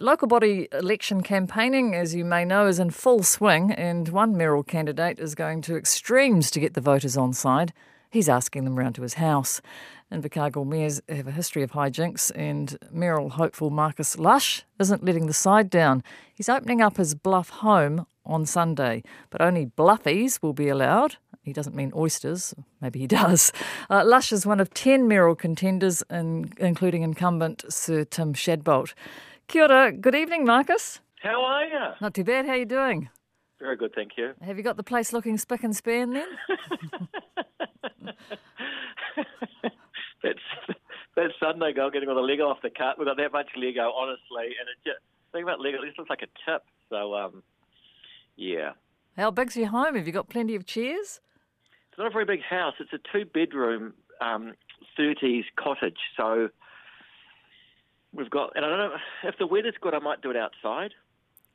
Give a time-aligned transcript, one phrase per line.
[0.00, 4.62] Local body election campaigning, as you may know, is in full swing, and one mayoral
[4.62, 7.72] candidate is going to extremes to get the voters on side.
[8.10, 9.62] He's asking them round to his house.
[10.12, 15.32] Invercargill mayors have a history of hijinks, and mayoral hopeful Marcus Lush isn't letting the
[15.32, 16.02] side down.
[16.34, 21.16] He's opening up his bluff home on Sunday, but only bluffies will be allowed.
[21.42, 23.50] He doesn't mean oysters, maybe he does.
[23.88, 28.92] Uh, Lush is one of 10 mayoral contenders, in, including incumbent Sir Tim Shadbolt.
[29.48, 29.92] Kia ora.
[29.92, 31.00] Good evening, Marcus.
[31.22, 31.78] How are you?
[32.00, 32.46] Not too bad.
[32.46, 33.08] How are you doing?
[33.60, 34.32] Very good, thank you.
[34.42, 36.26] Have you got the place looking spick and span then?
[40.22, 40.38] that's
[41.14, 42.98] that Sunday girl getting all the Lego off the cut.
[42.98, 44.98] We've got that much Lego, honestly, and it just
[45.32, 45.78] think about Lego.
[45.80, 46.62] This looks like a tip.
[46.90, 47.42] So, um,
[48.36, 48.72] yeah.
[49.16, 49.94] How big's your home?
[49.94, 51.20] Have you got plenty of chairs?
[51.90, 52.74] It's not a very big house.
[52.80, 54.52] It's a two-bedroom, um,
[54.98, 55.96] 30s cottage.
[56.16, 56.50] So
[58.12, 59.94] we've got, and I don't know if the weather's good.
[59.94, 60.92] I might do it outside.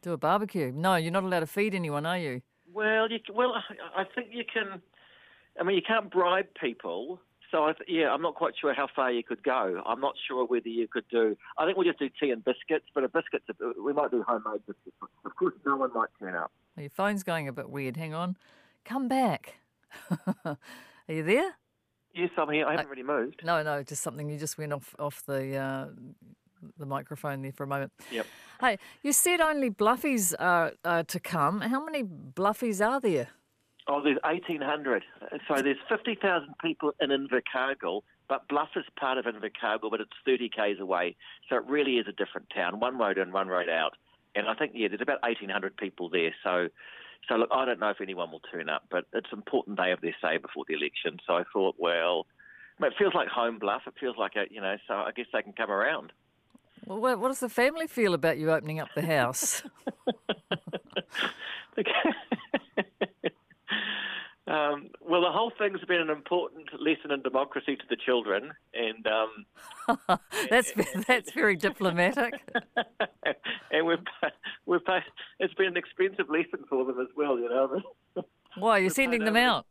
[0.01, 0.71] Do a barbecue?
[0.73, 2.41] No, you're not allowed to feed anyone, are you?
[2.73, 3.53] Well, you, well,
[3.95, 4.81] I think you can.
[5.59, 7.19] I mean, you can't bribe people.
[7.51, 9.83] So I th- yeah, I'm not quite sure how far you could go.
[9.85, 11.35] I'm not sure whether you could do.
[11.57, 13.45] I think we'll just do tea and biscuits, but a biscuits
[13.83, 14.95] we might do homemade biscuits.
[15.25, 16.51] Of course, no one might turn up.
[16.77, 17.97] Your phone's going a bit weird.
[17.97, 18.37] Hang on,
[18.85, 19.55] come back.
[20.45, 20.57] Are
[21.09, 21.51] you there?
[22.13, 22.65] Yes, I'm here.
[22.65, 23.41] I haven't really moved.
[23.43, 25.87] No, no, just something you just went off off the uh,
[26.77, 27.91] the microphone there for a moment.
[28.11, 28.25] Yep.
[28.59, 31.61] Hey, you said only bluffies are, are to come.
[31.61, 33.29] How many bluffies are there?
[33.87, 35.03] Oh, there's 1,800.
[35.47, 40.49] So there's 50,000 people in Invercargill, but Bluff is part of Invercargill, but it's 30
[40.49, 41.15] k's away.
[41.49, 43.93] So it really is a different town, one road in, one road out.
[44.35, 46.33] And I think, yeah, there's about 1,800 people there.
[46.43, 46.67] So,
[47.27, 49.91] so look, I don't know if anyone will turn up, but it's an important day
[49.91, 51.17] of their say before the election.
[51.27, 52.27] So I thought, well,
[52.79, 53.81] it feels like home Bluff.
[53.87, 56.13] It feels like a, you know, so I guess they can come around.
[56.99, 59.63] Well, what does the family feel about you opening up the house?
[64.47, 69.07] Um, well, the whole thing's been an important lesson in democracy to the children, and
[69.07, 69.45] um,
[70.49, 70.73] that's
[71.07, 72.33] that's very diplomatic.
[73.71, 73.99] and we've
[74.65, 74.81] we've
[75.39, 77.81] it's been an expensive lesson for them as well, you know.
[78.57, 79.67] Why are you sending them out?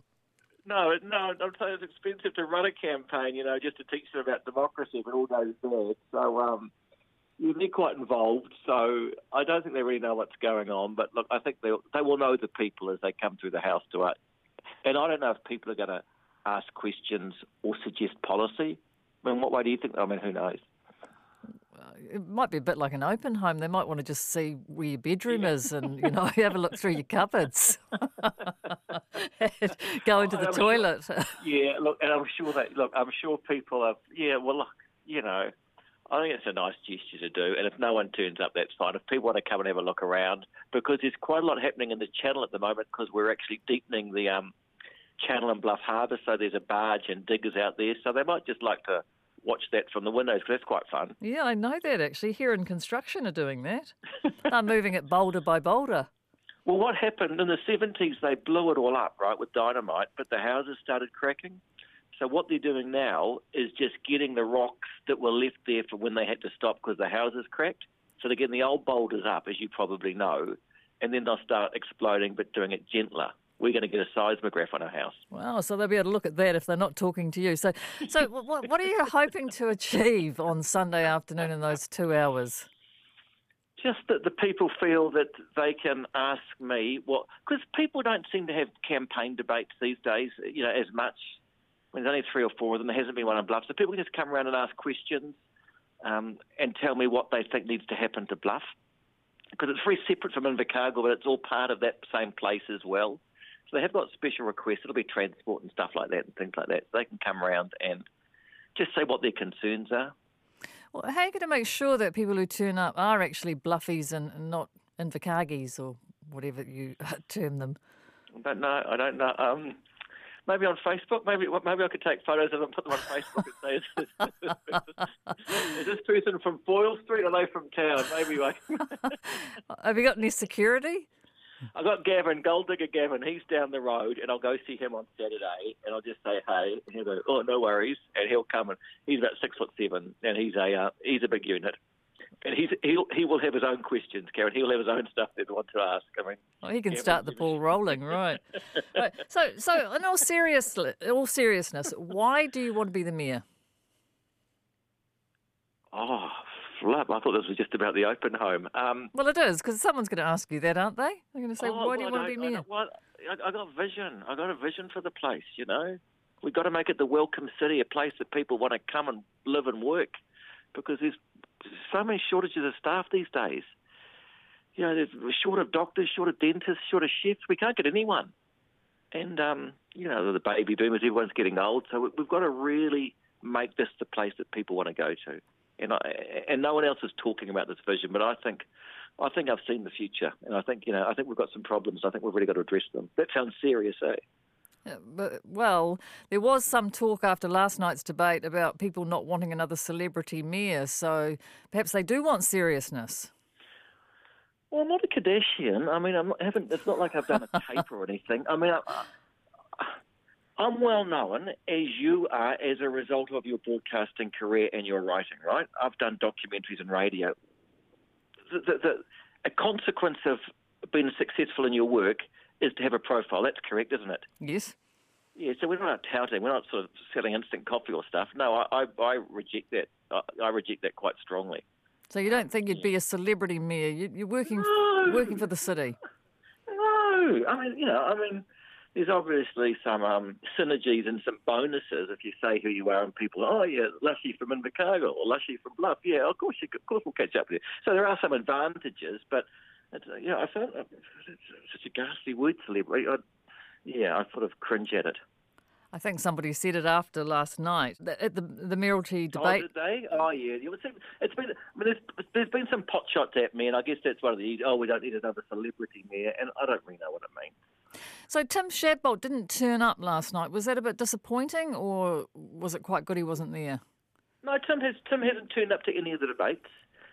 [0.64, 4.06] No, no, I'm saying it's expensive to run a campaign, you know, just to teach
[4.14, 5.96] them about democracy but all goes bad.
[6.12, 6.70] So, um,
[7.40, 8.52] they're quite involved.
[8.66, 10.94] So I don't think they really know what's going on.
[10.94, 13.60] But look, I think they they will know the people as they come through the
[13.60, 14.16] house to us.
[14.84, 16.02] and I don't know if people are going to
[16.46, 18.78] ask questions or suggest policy.
[19.24, 19.98] I mean, what way do you think?
[19.98, 20.58] I mean, who knows?
[22.12, 23.58] It might be a bit like an open home.
[23.58, 25.50] They might want to just see where your bedroom yeah.
[25.50, 27.78] is and, you know, have a look through your cupboards.
[30.04, 31.04] Go into the I'm toilet.
[31.04, 34.68] Sure, yeah, look, and I'm sure that, look, I'm sure people are, yeah, well, look,
[35.04, 35.50] you know,
[36.10, 37.54] I think it's a nice gesture to do.
[37.56, 38.96] And if no one turns up, that's fine.
[38.96, 41.62] If people want to come and have a look around, because there's quite a lot
[41.62, 44.52] happening in the channel at the moment because we're actually deepening the um,
[45.26, 47.94] channel and Bluff Harbour, so there's a barge and diggers out there.
[48.02, 49.02] So they might just like to
[49.44, 51.14] watch that from the windows because that's quite fun.
[51.20, 52.32] Yeah, I know that actually.
[52.32, 53.92] Here in construction are doing that.
[54.50, 56.08] They're moving it boulder by boulder.
[56.64, 60.28] Well, what happened in the 70s, they blew it all up, right, with dynamite, but
[60.30, 61.60] the houses started cracking.
[62.20, 65.96] So what they're doing now is just getting the rocks that were left there for
[65.96, 67.84] when they had to stop because the houses cracked.
[68.20, 70.54] So they're getting the old boulders up, as you probably know,
[71.00, 74.70] and then they'll start exploding, but doing it gentler we're going to get a seismograph
[74.72, 75.12] on our house.
[75.28, 77.56] Wow, so they'll be able to look at that if they're not talking to you.
[77.56, 77.72] So,
[78.08, 82.66] so what, what are you hoping to achieve on Sunday afternoon in those two hours?
[83.82, 88.46] Just that the people feel that they can ask me what, because people don't seem
[88.46, 91.14] to have campaign debates these days, you know, as much.
[91.90, 93.74] When there's only three or four of them, there hasn't been one on Bluff, so
[93.74, 95.34] people can just come around and ask questions
[96.04, 98.62] um, and tell me what they think needs to happen to Bluff
[99.50, 102.80] because it's very separate from Invercargill, but it's all part of that same place as
[102.84, 103.20] well.
[103.68, 104.80] So they have got special requests.
[104.84, 106.84] It'll be transport and stuff like that and things like that.
[106.90, 108.02] So they can come around and
[108.76, 110.12] just say what their concerns are.
[110.92, 113.54] Well, how are you going to make sure that people who turn up are actually
[113.54, 115.96] bluffies and not Invercargies or
[116.30, 116.96] whatever you
[117.28, 117.76] term them?
[118.36, 118.82] I don't know.
[118.88, 119.34] I don't know.
[119.38, 119.74] Um,
[120.50, 121.24] maybe on Facebook.
[121.24, 124.20] Maybe maybe I could take photos of them, and put them on Facebook, and say,
[125.80, 127.22] "Is this, person from Boyle Street?
[127.22, 128.40] Or are they from town?" Maybe.
[128.42, 128.54] I...
[129.84, 131.08] Have you got any security?
[131.74, 133.22] I've got Gavin, Gold Digger Gavin.
[133.22, 136.40] He's down the road, and I'll go see him on Saturday, and I'll just say
[136.46, 139.70] hey, and he'll go, oh, no worries, and he'll come and he's about six foot
[139.78, 141.74] seven, and he's a uh, he's a big unit,
[142.44, 144.52] and he's he'll he will have his own questions, Karyn.
[144.52, 146.04] He'll have his own stuff that he wants to ask.
[146.18, 148.40] I mean, well, he can start the ball rolling, right?
[148.96, 149.12] right?
[149.28, 150.76] So, so in all serious,
[151.10, 153.42] all seriousness, why do you want to be the mayor?
[155.92, 156.28] Oh,
[156.80, 157.10] flip.
[157.10, 158.68] I thought this was just about the open home.
[158.74, 161.12] Um, well, it is because someone's going to ask you that, aren't they?
[161.32, 162.88] They're going to say, oh, "Why do you well, want to be mayor?" I, well,
[163.30, 164.22] I, I got vision.
[164.26, 165.42] I got a vision for the place.
[165.56, 165.98] You know,
[166.42, 169.08] we've got to make it the welcome city, a place that people want to come
[169.08, 170.10] and live and work,
[170.74, 171.14] because there's
[171.92, 173.62] so many shortages of staff these days.
[174.74, 175.10] You know, there's
[175.42, 177.40] short of doctors, short of dentists, short of chefs.
[177.48, 178.32] We can't get anyone.
[179.12, 183.14] And um, you know, the baby boomers, everyone's getting old, so we've got to really
[183.42, 185.40] make this the place that people want to go to.
[185.78, 185.98] And I,
[186.48, 188.60] and no one else is talking about this vision, but I think
[189.18, 191.48] I think I've seen the future, and I think you know I think we've got
[191.52, 192.02] some problems.
[192.04, 193.08] I think we've really got to address them.
[193.16, 194.14] That sounds serious, eh?
[194.86, 195.98] Yeah, but, well,
[196.30, 200.86] there was some talk after last night's debate about people not wanting another celebrity mayor,
[200.86, 201.36] so
[201.70, 203.30] perhaps they do want seriousness.
[204.70, 205.88] Well, I'm not a Kardashian.
[205.88, 206.72] I mean, I'm not, haven't.
[206.72, 208.44] It's not like I've done a tape or anything.
[208.48, 208.94] I mean, I,
[210.58, 215.02] I'm well known as you are as a result of your broadcasting career and your
[215.02, 215.66] writing, right?
[215.82, 217.34] I've done documentaries and radio.
[218.52, 218.94] The, the, the,
[219.44, 220.38] a consequence of
[220.92, 222.18] being successful in your work
[222.60, 223.42] is to have a profile.
[223.42, 224.20] That's correct, isn't it?
[224.38, 224.74] Yes.
[225.36, 228.28] Yeah, so we're not touting, we're not sort of selling instant coffee or stuff.
[228.34, 229.88] No, I, I, I reject that.
[230.10, 231.62] I, I, reject that quite strongly.
[232.10, 233.88] So you don't think you'd be a celebrity mayor?
[233.88, 235.12] You, are working no.
[235.14, 235.94] working for the city.
[236.68, 238.44] No, I mean, you know, I mean,
[238.94, 243.14] there's obviously some um, synergies and some bonuses if you say who you are and
[243.14, 245.98] people, oh yeah, Lushy from Invercargill or Lushy from Bluff.
[246.04, 247.68] Yeah, of course, you, of course we'll catch up with you.
[247.84, 249.44] So there are some advantages, but
[249.92, 250.84] it's, uh, you know, I found uh,
[251.28, 251.40] it's
[251.72, 253.06] such a ghastly word, celebrity.
[253.08, 253.16] I,
[253.84, 255.16] yeah, I sort of cringe at it.
[255.92, 259.64] I think somebody said it after last night at the the mayoralty debate.
[259.64, 260.06] Oh, did they?
[260.12, 260.56] Oh, yeah.
[261.20, 261.46] It's been.
[261.46, 264.32] I mean, there's, there's been some pot shots at me, and I guess that's one
[264.32, 264.60] of the.
[264.64, 267.56] Oh, we don't need another celebrity mayor, and I don't really know what it means.
[268.28, 270.52] So Tim Shadbolt didn't turn up last night.
[270.52, 273.80] Was that a bit disappointing, or was it quite good he wasn't there?
[274.44, 276.66] No, Tim has Tim hasn't turned up to any of the debates,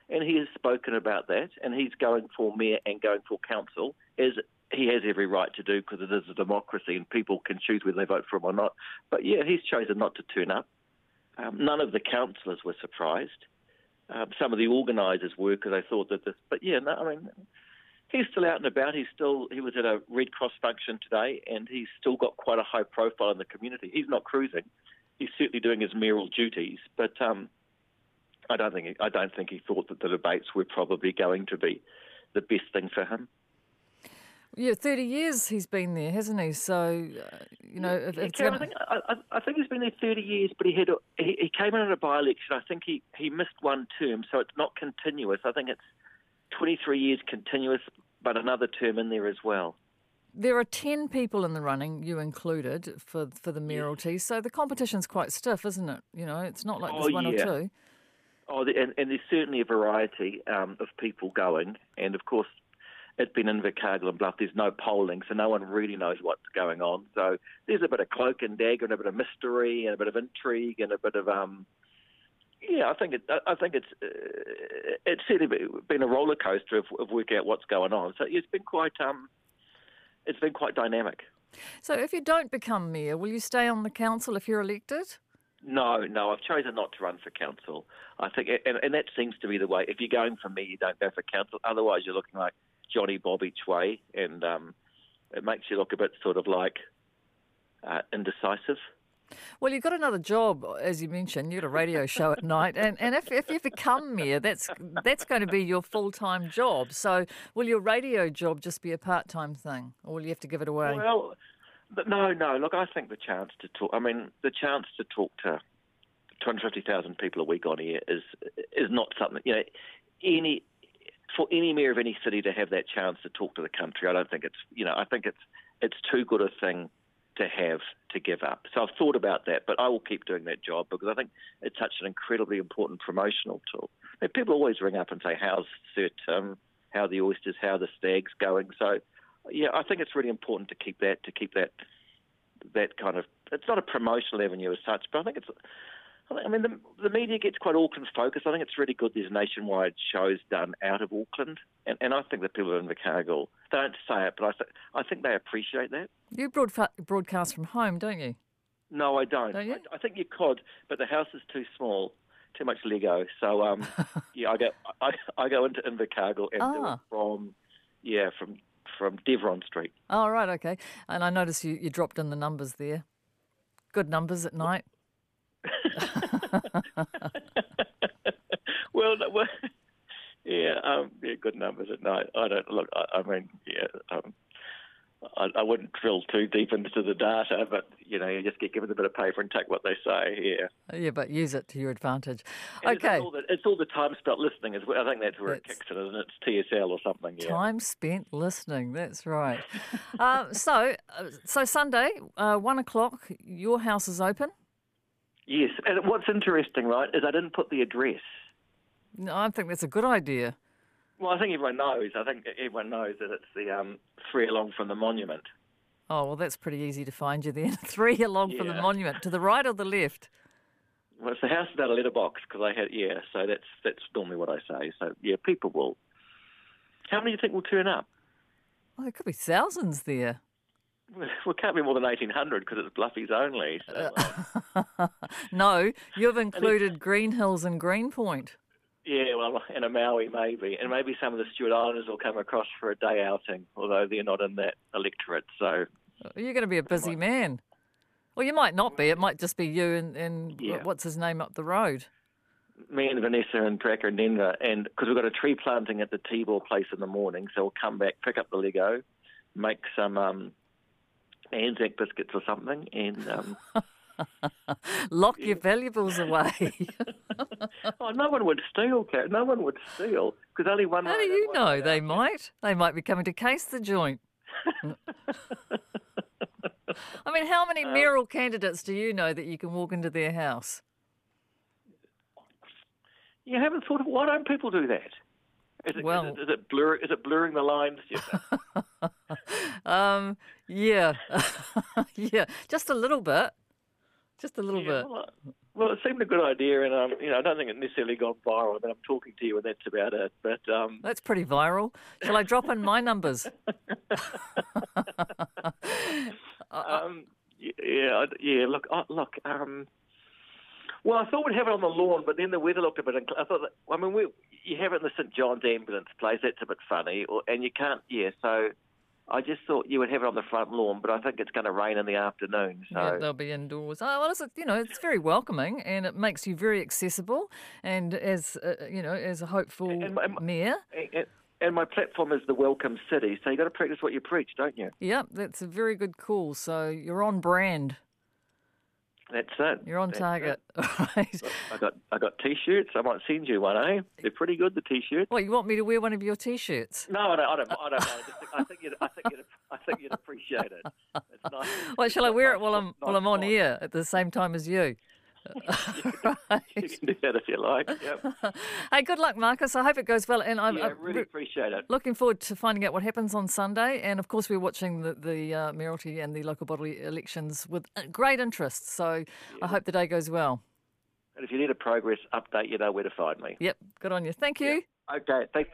[0.10, 3.96] and he has spoken about that, and he's going for mayor and going for council
[4.18, 4.34] as
[4.72, 7.82] he has every right to do because it is a democracy and people can choose
[7.86, 8.74] whether they vote for him or not.
[9.10, 10.68] But yeah, he's chosen not to turn up.
[11.38, 13.46] Um, none of the councillors were surprised.
[14.10, 16.36] Um, some of the organisers were because they thought that this.
[16.50, 17.30] But yeah, no, I mean,
[18.10, 18.96] he's still out and about.
[18.96, 22.60] He's still he was at a Red Cross function today, and he's still got quite
[22.60, 23.92] a high profile in the community.
[23.94, 24.64] He's not cruising.
[25.20, 27.50] He's certainly doing his mayoral duties, but um,
[28.50, 31.58] I don't think I don't think he thought that the debates were probably going to
[31.58, 31.82] be
[32.34, 33.28] the best thing for him.
[34.56, 36.52] Yeah, thirty years he's been there, hasn't he?
[36.54, 38.56] So, uh, you know, if, if Karyn, gonna...
[38.56, 41.52] I, think, I, I, think he's been there thirty years, but he had he, he
[41.56, 42.54] came in at a by-election.
[42.56, 45.42] I think he, he missed one term, so it's not continuous.
[45.46, 45.82] I think it's
[46.58, 47.82] twenty-three years continuous,
[48.24, 49.76] but another term in there as well.
[50.34, 54.14] There are ten people in the running, you included, for for the mayoralty.
[54.14, 54.24] Yes.
[54.24, 56.02] So the competition's quite stiff, isn't it?
[56.16, 57.44] You know, it's not like there's oh, one yeah.
[57.44, 57.70] or two.
[58.50, 62.48] Oh, and, and there's certainly a variety um, of people going, and of course
[63.18, 64.36] it's been in Invercargill and Bluff.
[64.38, 67.06] There's no polling, so no one really knows what's going on.
[67.16, 69.98] So there's a bit of cloak and dagger and a bit of mystery and a
[69.98, 71.66] bit of intrigue and a bit of um.
[72.62, 73.22] Yeah, I think it.
[73.46, 74.08] I think it's uh,
[75.06, 75.58] it's certainly
[75.88, 78.14] been a roller coaster of, of working out what's going on.
[78.18, 79.30] So it's been quite um,
[80.26, 81.22] it's been quite dynamic.
[81.82, 85.18] So if you don't become mayor, will you stay on the council if you're elected?
[85.70, 87.86] No, no, I've chosen not to run for council.
[88.20, 89.84] I think, and, and that seems to be the way.
[89.88, 91.60] If you're going for me, you don't go for council.
[91.66, 92.54] Otherwise, you're looking like
[92.92, 94.74] Johnny Bob each way, and um,
[95.36, 96.78] it makes you look a bit sort of like
[97.86, 98.78] uh, indecisive.
[99.60, 101.52] Well, you've got another job, as you mentioned.
[101.52, 104.70] You've got a radio show at night, and, and if, if you become mayor, that's
[105.04, 106.94] that's going to be your full time job.
[106.94, 110.40] So, will your radio job just be a part time thing, or will you have
[110.40, 110.96] to give it away?
[110.96, 111.34] Well,
[112.08, 112.58] no, no.
[112.58, 113.92] Look, I think the chance to talk.
[113.94, 115.60] I mean, the chance to talk to
[116.42, 118.24] 250,000 people a week on air is
[118.76, 119.64] is not something you know.
[120.24, 120.64] Any
[121.36, 124.08] for any mayor of any city to have that chance to talk to the country,
[124.08, 125.38] I don't think it's you know I think it's
[125.82, 126.90] it's too good a thing
[127.38, 128.66] to have to give up.
[128.74, 131.30] So I've thought about that, but I will keep doing that job because I think
[131.62, 133.92] it's such an incredibly important promotional tool.
[134.04, 136.58] I mean, people always ring up and say, "How's Sir Tim?
[136.90, 137.56] How the oysters?
[137.62, 139.00] How the stags going?" So
[139.52, 141.72] yeah, I think it's really important to keep that to keep that
[142.74, 143.26] that kind of.
[143.52, 145.48] It's not a promotional avenue as such, but I think it's
[146.30, 148.46] I mean, the, the media gets quite Auckland focused.
[148.46, 151.60] I think it's really good there's nationwide shows done out of Auckland.
[151.86, 154.72] And, and I think the people in Invercargill, they don't say it, but I, th-
[154.94, 156.10] I think they appreciate that.
[156.32, 158.36] You broadfa- broadcast from home, don't you?
[158.92, 159.54] No, I don't.
[159.54, 159.74] don't you?
[159.74, 162.14] I, I, think you could, but the house is too small,
[162.58, 163.26] too much Lego.
[163.40, 163.88] So, um,
[164.36, 164.70] yeah, I go,
[165.02, 167.00] I, I go into Invercargill and ah.
[167.10, 167.56] from,
[168.04, 168.58] yeah, from
[168.98, 169.92] from Devron Street.
[170.10, 170.78] Oh, right, okay.
[171.08, 173.06] And I noticed you, you dropped in the numbers there.
[173.94, 174.86] Good numbers at night.
[178.94, 179.48] well, well,
[180.46, 182.28] yeah, um, yeah, good numbers at night.
[182.36, 182.88] I don't look.
[182.94, 184.34] I, I mean, yeah, um,
[185.38, 188.74] I, I, wouldn't drill too deep into the data, but you know, you just get
[188.74, 190.38] given a bit of paper and take what they say.
[190.40, 192.44] Yeah, yeah, but use it to your advantage.
[192.84, 194.80] And okay, it's all, the, it's all, the, time spent listening.
[194.88, 195.02] Well.
[195.02, 196.26] I think that's where it kicks in, isn't it?
[196.48, 197.36] It's TSL or something.
[197.38, 197.50] Yeah.
[197.50, 198.94] Time spent listening.
[198.94, 199.60] That's right.
[200.20, 203.30] uh, so, uh, so Sunday, uh, one o'clock.
[203.44, 204.50] Your house is open.
[205.46, 208.20] Yes, and what's interesting, right, is I didn't put the address.
[209.18, 210.56] No, I think that's a good idea.
[211.20, 212.12] Well, I think everyone knows.
[212.16, 213.98] I think everyone knows that it's the um,
[214.32, 215.44] three along from the monument.
[216.10, 217.72] Oh well, that's pretty easy to find you then.
[217.86, 218.58] three along yeah.
[218.60, 220.30] from the monument, to the right or the left?
[221.20, 223.22] Well, it's the house without a letterbox because I had yeah.
[223.34, 224.92] So that's that's normally what I say.
[225.00, 225.98] So yeah, people will.
[227.10, 228.06] How many do you think will turn up?
[228.98, 230.42] Well, there could be thousands there.
[231.16, 233.80] Well, it can't be more than 1,800 because it's Bluffies only.
[233.88, 235.10] So,
[235.52, 238.58] no, you've included Green Hills and Greenpoint.
[239.08, 242.68] Yeah, well, in Omaui maybe, and maybe some of the Stewart Islanders will come across
[242.80, 245.46] for a day outing, although they're not in that electorate.
[245.58, 245.86] So
[246.36, 247.62] you're going to be a busy man.
[248.36, 249.10] Well, you might not be.
[249.10, 250.84] It might just be you and, and yeah.
[250.84, 252.06] what's his name up the road.
[252.92, 256.12] Me and Vanessa and Tracker and Denver, and because we've got a tree planting at
[256.12, 259.02] the T-ball place in the morning, so we'll come back, pick up the Lego,
[259.56, 260.52] make some um,
[261.52, 263.58] Anzac biscuits or something, and um,
[265.12, 266.74] lock your valuables away.
[268.00, 269.32] oh, no one would steal, Kat.
[269.32, 271.06] No one would steal because only one.
[271.06, 271.82] How do you know?
[271.82, 272.52] They might.
[272.62, 274.20] They might be coming to case the joint.
[277.26, 280.10] I mean, how many um, mayoral candidates do you know that you can walk into
[280.10, 280.82] their house?
[283.46, 285.12] You haven't thought of why don't people do that?
[285.86, 288.00] Is it, well, is it, is it, blur, is it blurring the lines?
[289.86, 290.36] um,
[290.68, 291.14] yeah,
[292.16, 293.52] yeah, just a little bit,
[294.42, 295.10] just a little yeah, bit.
[295.10, 295.26] Well,
[295.78, 298.16] well, it seemed a good idea, and um, you know, I don't think it necessarily
[298.16, 298.82] got viral.
[298.82, 300.32] but I'm talking to you, and that's about it.
[300.42, 301.00] But um...
[301.04, 301.94] that's pretty viral.
[302.24, 303.48] Shall I drop in my numbers?
[306.72, 307.26] um,
[307.60, 308.66] yeah, yeah.
[308.68, 309.36] Look, uh, look.
[309.46, 309.88] Um,
[311.04, 313.04] well, I thought we'd have it on the lawn, but then the weather looked a
[313.04, 313.16] bit.
[313.16, 314.28] Inc- I thought, that, I mean, we
[314.64, 316.40] you have it in the St John's ambulance place.
[316.42, 318.02] That's a bit funny, or, and you can't.
[318.10, 318.70] Yeah, so
[319.30, 321.52] I just thought you would have it on the front lawn, but I think it's
[321.52, 322.84] going to rain in the afternoon.
[322.92, 324.02] So yeah, they'll be indoors.
[324.02, 327.52] Oh, well, it's, you know, it's very welcoming and it makes you very accessible.
[327.84, 330.76] And as uh, you know, as a hopeful and, and, mayor.
[330.94, 331.26] And,
[331.60, 334.52] and my platform is the welcome city, so you've got to practice what you preach,
[334.58, 334.92] don't you?
[335.00, 336.54] Yep, that's a very good call.
[336.54, 337.98] So you're on brand.
[339.32, 339.80] That's it.
[339.86, 340.62] You're on That's target.
[340.78, 341.42] right.
[341.74, 342.92] I got I got t-shirts.
[342.96, 344.02] I might send you one, eh?
[344.22, 344.74] They're pretty good.
[344.74, 345.30] The t-shirts.
[345.30, 347.08] Well, you want me to wear one of your t-shirts?
[347.10, 347.46] No, I don't.
[347.50, 347.72] I don't.
[347.74, 348.24] I don't mind.
[348.58, 348.94] I think you'd.
[349.02, 349.44] I think you'd.
[349.70, 350.92] I think you'd appreciate it.
[351.34, 351.68] It's nice.
[351.98, 354.56] Well, shall I wear it while I'm while I'm on air at the same time
[354.56, 354.96] as you?
[356.24, 356.62] right.
[356.76, 357.90] You can do that if you like.
[357.90, 358.56] Yep.
[358.92, 359.76] hey, good luck, Marcus.
[359.76, 360.42] I hope it goes well.
[360.42, 361.86] And I'm, yeah, I'm really appreciate it.
[361.90, 364.02] Looking forward to finding out what happens on Sunday.
[364.02, 367.86] And of course, we're watching the, the uh, mayoralty and the local body elections with
[367.96, 368.90] uh, great interest.
[368.90, 369.26] So yeah.
[369.62, 370.62] I hope the day goes well.
[371.36, 373.58] And if you need a progress update, you know where to find me.
[373.60, 373.78] Yep.
[374.00, 374.34] Good on you.
[374.34, 374.82] Thank you.
[375.10, 375.30] Yep.
[375.30, 375.46] Okay.
[375.54, 375.70] Thanks.